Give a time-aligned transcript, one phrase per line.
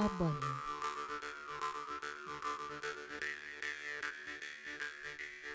[0.00, 0.62] A banya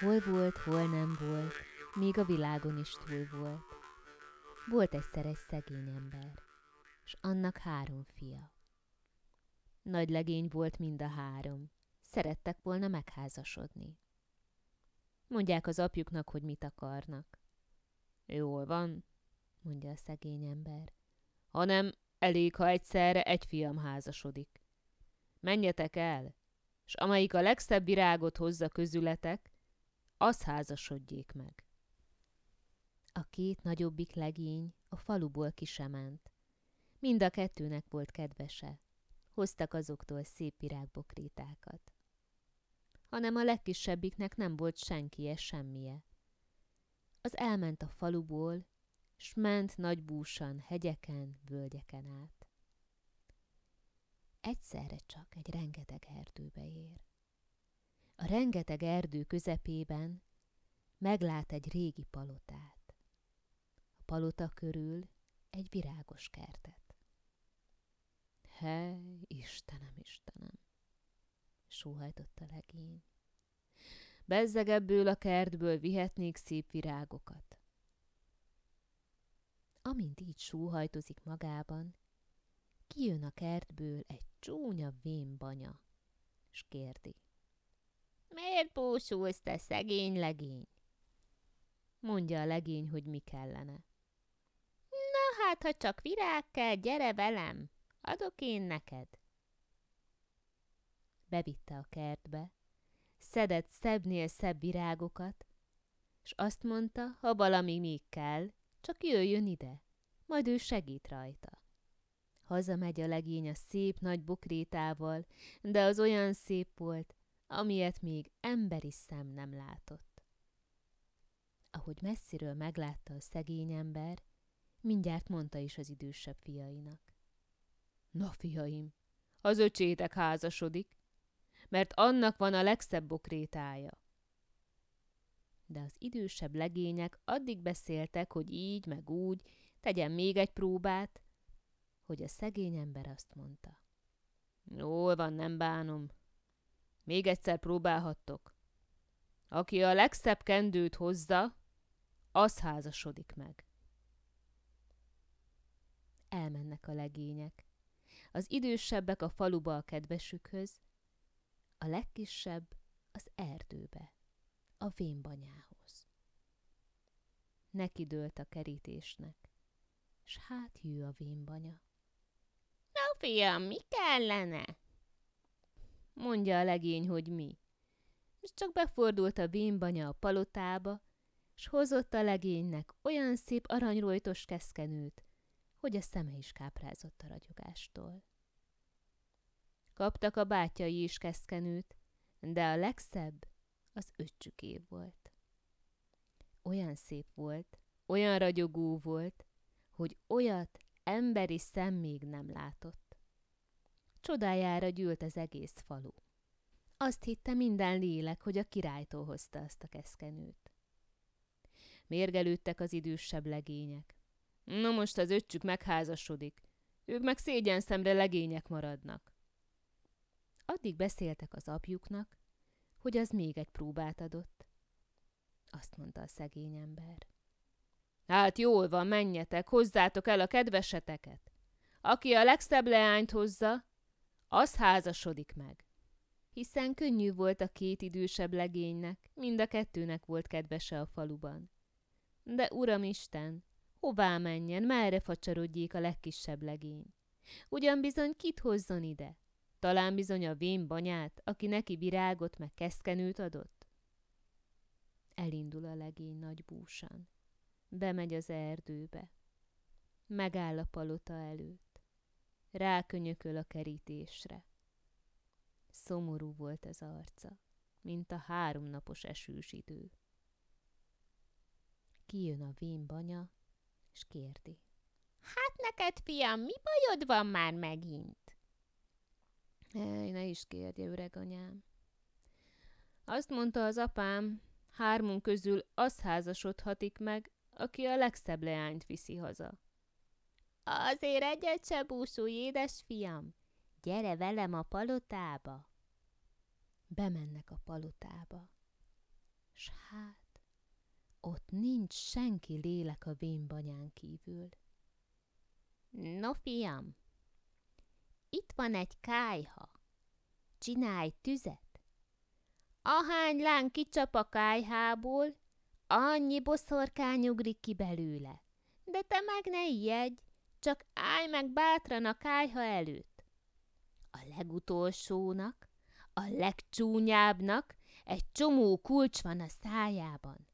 [0.00, 1.54] Hol volt, hol nem volt,
[1.94, 3.62] még a világon is túl volt.
[4.70, 6.42] Volt egyszer egy szegény ember,
[7.04, 8.52] s annak három fia.
[9.82, 11.70] Nagy legény volt mind a három,
[12.00, 13.98] szerettek volna megházasodni.
[15.26, 17.40] Mondják az apjuknak, hogy mit akarnak.
[18.26, 19.04] Jól van,
[19.60, 20.92] mondja a szegény ember,
[21.50, 24.62] hanem elég, ha egyszerre egy fiam házasodik.
[25.40, 26.34] Menjetek el,
[26.84, 29.52] s amelyik a legszebb virágot hozza közületek,
[30.16, 31.64] az házasodjék meg.
[33.12, 36.32] A két nagyobbik legény a faluból kisement.
[36.98, 38.80] Mind a kettőnek volt kedvese.
[39.30, 41.92] Hoztak azoktól szép virágbokrétákat.
[43.08, 46.04] Hanem a legkisebbiknek nem volt senkije semmije.
[47.20, 48.66] Az elment a faluból,
[49.20, 52.46] s ment nagy búsan, hegyeken, völgyeken át.
[54.40, 57.00] Egyszerre csak egy rengeteg erdőbe ér.
[58.14, 60.22] A rengeteg erdő közepében
[60.98, 62.94] meglát egy régi palotát.
[63.98, 65.08] A palota körül
[65.50, 66.96] egy virágos kertet.
[68.48, 70.60] Hely, Istenem, Istenem!
[71.66, 73.02] sóhajtott a legény.
[74.24, 77.57] Bezzeg ebből a kertből vihetnék szép virágokat.
[79.88, 81.94] Amint így sóhajtozik magában,
[82.86, 85.80] kijön a kertből egy csúnya vén banya,
[86.50, 87.16] s kérdi.
[88.28, 90.68] Miért búsulsz, te szegény legény?
[92.00, 93.84] Mondja a legény, hogy mi kellene.
[94.88, 97.70] Na hát, ha csak virág kell, gyere velem,
[98.00, 99.08] adok én neked.
[101.26, 102.52] Bevitte a kertbe,
[103.18, 105.46] szedett szebbnél szebb virágokat,
[106.22, 108.56] s azt mondta, ha valami még kell,
[108.88, 109.82] csak jöjjön ide,
[110.26, 111.62] majd ő segít rajta.
[112.44, 115.26] Hazamegy a legény a szép nagy bokrétával,
[115.62, 117.14] de az olyan szép volt,
[117.46, 120.22] amilyet még emberi szem nem látott.
[121.70, 124.22] Ahogy messziről meglátta a szegény ember,
[124.80, 127.14] mindjárt mondta is az idősebb fiainak.
[128.10, 128.94] Na, fiaim,
[129.40, 130.96] az öcsétek házasodik,
[131.68, 134.00] mert annak van a legszebb bokrétája.
[135.70, 139.42] De az idősebb legények addig beszéltek, hogy így, meg úgy,
[139.80, 141.22] tegyen még egy próbát,
[142.04, 143.80] hogy a szegény ember azt mondta.
[144.64, 146.10] Jól van, nem bánom,
[147.02, 148.54] még egyszer próbálhattok.
[149.48, 151.56] Aki a legszebb kendőt hozza,
[152.32, 153.66] az házasodik meg.
[156.28, 157.66] Elmennek a legények.
[158.32, 160.80] Az idősebbek a faluba a kedvesükhöz,
[161.78, 162.76] a legkisebb
[163.12, 164.17] az erdőbe,
[164.78, 166.08] a vénbanyához.
[167.70, 169.48] Neki dőlt a kerítésnek,
[170.24, 171.80] s hát jő a vénbanya.
[172.92, 174.76] Na, fiam, mi kellene?
[176.18, 177.58] mondja a legény, hogy mi.
[178.40, 181.02] És csak befordult a vénbanya a palotába,
[181.54, 185.24] s hozott a legénynek olyan szép aranyrojtos keszkenőt,
[185.80, 188.24] hogy a szeme is káprázott a ragyogástól.
[189.94, 191.96] Kaptak a bátyai is keszkenőt,
[192.40, 193.46] de a legszebb
[193.98, 195.32] az öccsüké volt.
[196.62, 199.44] Olyan szép volt, olyan ragyogó volt,
[199.92, 203.16] hogy olyat emberi szem még nem látott.
[204.20, 206.10] Csodájára gyűlt az egész falu.
[206.96, 210.72] Azt hitte minden lélek, hogy a királytól hozta azt a keszkenőt.
[212.06, 214.16] Mérgelődtek az idősebb legények.
[214.64, 216.62] Na most az öccsük megházasodik,
[217.04, 219.34] ők meg szégyen szemre legények maradnak.
[220.64, 222.36] Addig beszéltek az apjuknak,
[223.00, 224.66] hogy az még egy próbát adott.
[225.70, 227.26] Azt mondta a szegény ember.
[228.26, 231.52] Hát jól van, menjetek, hozzátok el a kedveseteket.
[232.00, 233.84] Aki a legszebb leányt hozza,
[234.48, 235.84] az házasodik meg.
[236.52, 241.70] Hiszen könnyű volt a két idősebb legénynek, mind a kettőnek volt kedvese a faluban.
[242.42, 243.64] De uram Isten,
[244.00, 247.04] hová menjen, merre facsarodjék a legkisebb legény?
[247.68, 249.36] Ugyan bizony kit hozzon ide?
[249.78, 253.86] Talán bizony a vén banyát, aki neki virágot meg keszkenőt adott?
[255.34, 257.28] Elindul a legény nagy búsan.
[257.88, 259.30] Bemegy az erdőbe.
[260.26, 261.88] Megáll a palota előtt
[262.70, 264.64] rákönyököl a kerítésre.
[265.90, 267.60] Szomorú volt az arca,
[268.00, 270.10] mint a háromnapos esős idő.
[272.26, 273.50] Kijön a vén banya,
[274.12, 274.78] és kérdi.
[275.40, 278.47] Hát neked, fiam, mi bajod van már megint?
[279.92, 281.84] Ne is kérdje, öreg anyám.
[283.24, 289.78] Azt mondta az apám, hármunk közül az házasodhatik meg, aki a legszebb leányt viszi haza.
[290.84, 293.54] Azért egyet se búsulj, édes fiam.
[294.02, 295.90] Gyere velem a palotába.
[297.06, 298.70] Bemennek a palotába.
[299.74, 300.60] S hát,
[301.40, 304.68] ott nincs senki lélek a vénbanyán kívül.
[306.10, 307.16] No, fiam,
[308.48, 309.90] itt van egy kájha.
[310.78, 312.00] Csinálj tüzet.
[313.02, 315.56] Ahány láng kicsap a kájhából,
[316.06, 318.62] annyi boszorkány ugrik ki belőle.
[319.04, 320.42] De te meg ne ijedj,
[320.78, 323.44] csak állj meg bátran a kájha előtt.
[324.30, 325.88] A legutolsónak,
[326.32, 330.68] a legcsúnyábbnak egy csomó kulcs van a szájában.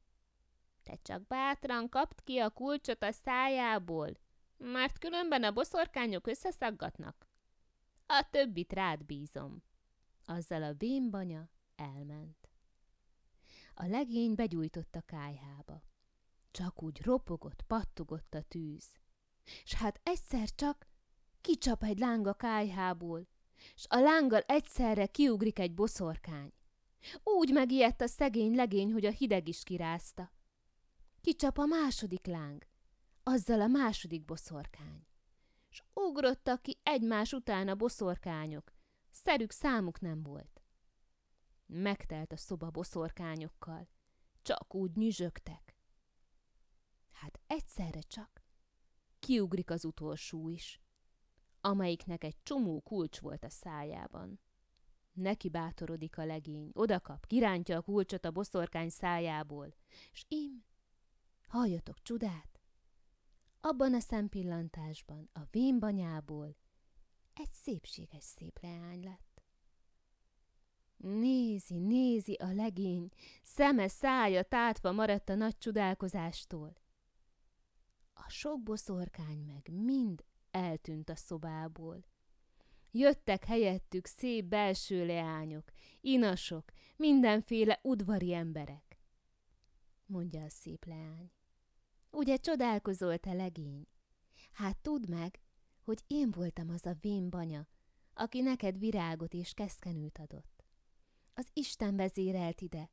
[0.83, 4.11] Te csak bátran kapd ki a kulcsot a szájából,
[4.57, 7.24] mert különben a boszorkányok összeszaggatnak.
[8.05, 9.63] A többit rád bízom.
[10.25, 12.49] Azzal a vénbanya elment.
[13.73, 15.83] A legény begyújtott a kájhába.
[16.51, 18.85] Csak úgy ropogott, pattogott a tűz.
[19.63, 20.87] S hát egyszer csak
[21.41, 23.27] kicsap egy láng a kájhából,
[23.75, 26.53] s a lánggal egyszerre kiugrik egy boszorkány.
[27.23, 30.31] Úgy megijedt a szegény legény, hogy a hideg is kirázta.
[31.21, 32.67] Kicsap a második láng,
[33.23, 35.05] azzal a második boszorkány.
[35.75, 38.73] S ugrottak ki egymás után a boszorkányok,
[39.09, 40.61] szerük számuk nem volt.
[41.65, 43.87] Megtelt a szoba boszorkányokkal,
[44.41, 45.77] csak úgy nyüzsögtek.
[47.11, 48.43] Hát egyszerre csak
[49.19, 50.81] kiugrik az utolsó is,
[51.61, 54.39] amelyiknek egy csomó kulcs volt a szájában.
[55.13, 59.75] Neki bátorodik a legény, odakap, kirántja a kulcsot a boszorkány szájából,
[60.11, 60.65] s im,
[61.47, 62.54] halljatok csodát!
[63.67, 66.55] Abban a szempillantásban, a vénbanyából
[67.33, 69.43] egy szépséges szép leány lett.
[70.97, 73.09] Nézi, nézi a legény,
[73.43, 76.73] szeme, szája tátva maradt a nagy csodálkozástól.
[78.13, 82.05] A sok boszorkány meg mind eltűnt a szobából.
[82.91, 85.71] Jöttek helyettük szép belső leányok,
[86.01, 88.99] inasok, mindenféle udvari emberek.
[90.05, 91.31] Mondja a szép leány.
[92.15, 93.87] Ugye csodálkozol, te legény?
[94.51, 95.41] Hát tudd meg,
[95.81, 97.67] hogy én voltam az a vén banya,
[98.13, 100.63] aki neked virágot és keszkenőt adott.
[101.33, 102.89] Az Isten vezérelt ide,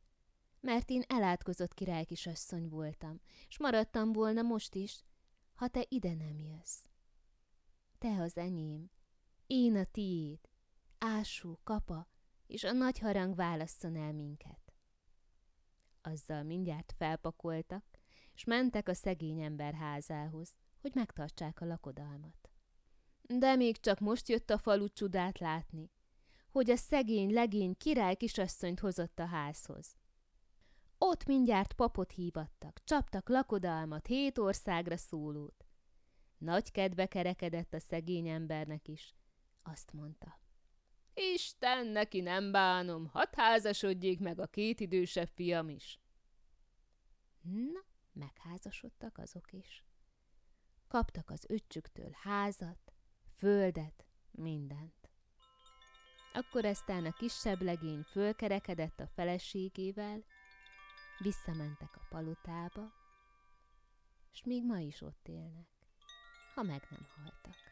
[0.60, 5.04] mert én elátkozott királykisasszony voltam, s maradtam volna most is,
[5.54, 6.84] ha te ide nem jössz.
[7.98, 8.90] Te az enyém,
[9.46, 10.48] én a tiéd,
[10.98, 12.08] ású, kapa,
[12.46, 14.72] és a nagy harang válasszon el minket.
[16.00, 18.00] Azzal mindjárt felpakoltak,
[18.34, 22.50] és mentek a szegény ember házához, hogy megtartsák a lakodalmat.
[23.22, 25.90] De még csak most jött a falu csodát látni,
[26.50, 29.96] hogy a szegény, legény király kisasszonyt hozott a házhoz.
[30.98, 35.66] Ott mindjárt papot hívattak, csaptak lakodalmat, hét országra szólót.
[36.38, 39.14] Nagy kedve kerekedett a szegény embernek is.
[39.62, 40.40] Azt mondta.
[41.14, 46.00] Isten, neki nem bánom, hadd házasodjék meg a két idősebb fiam is.
[47.40, 49.84] Na, megházasodtak azok is.
[50.88, 52.92] Kaptak az öccsüktől házat,
[53.36, 55.10] földet, mindent.
[56.32, 60.24] Akkor eztán a kisebb legény fölkerekedett a feleségével,
[61.18, 62.92] visszamentek a palotába,
[64.32, 65.68] és még ma is ott élnek,
[66.54, 67.71] ha meg nem haltak.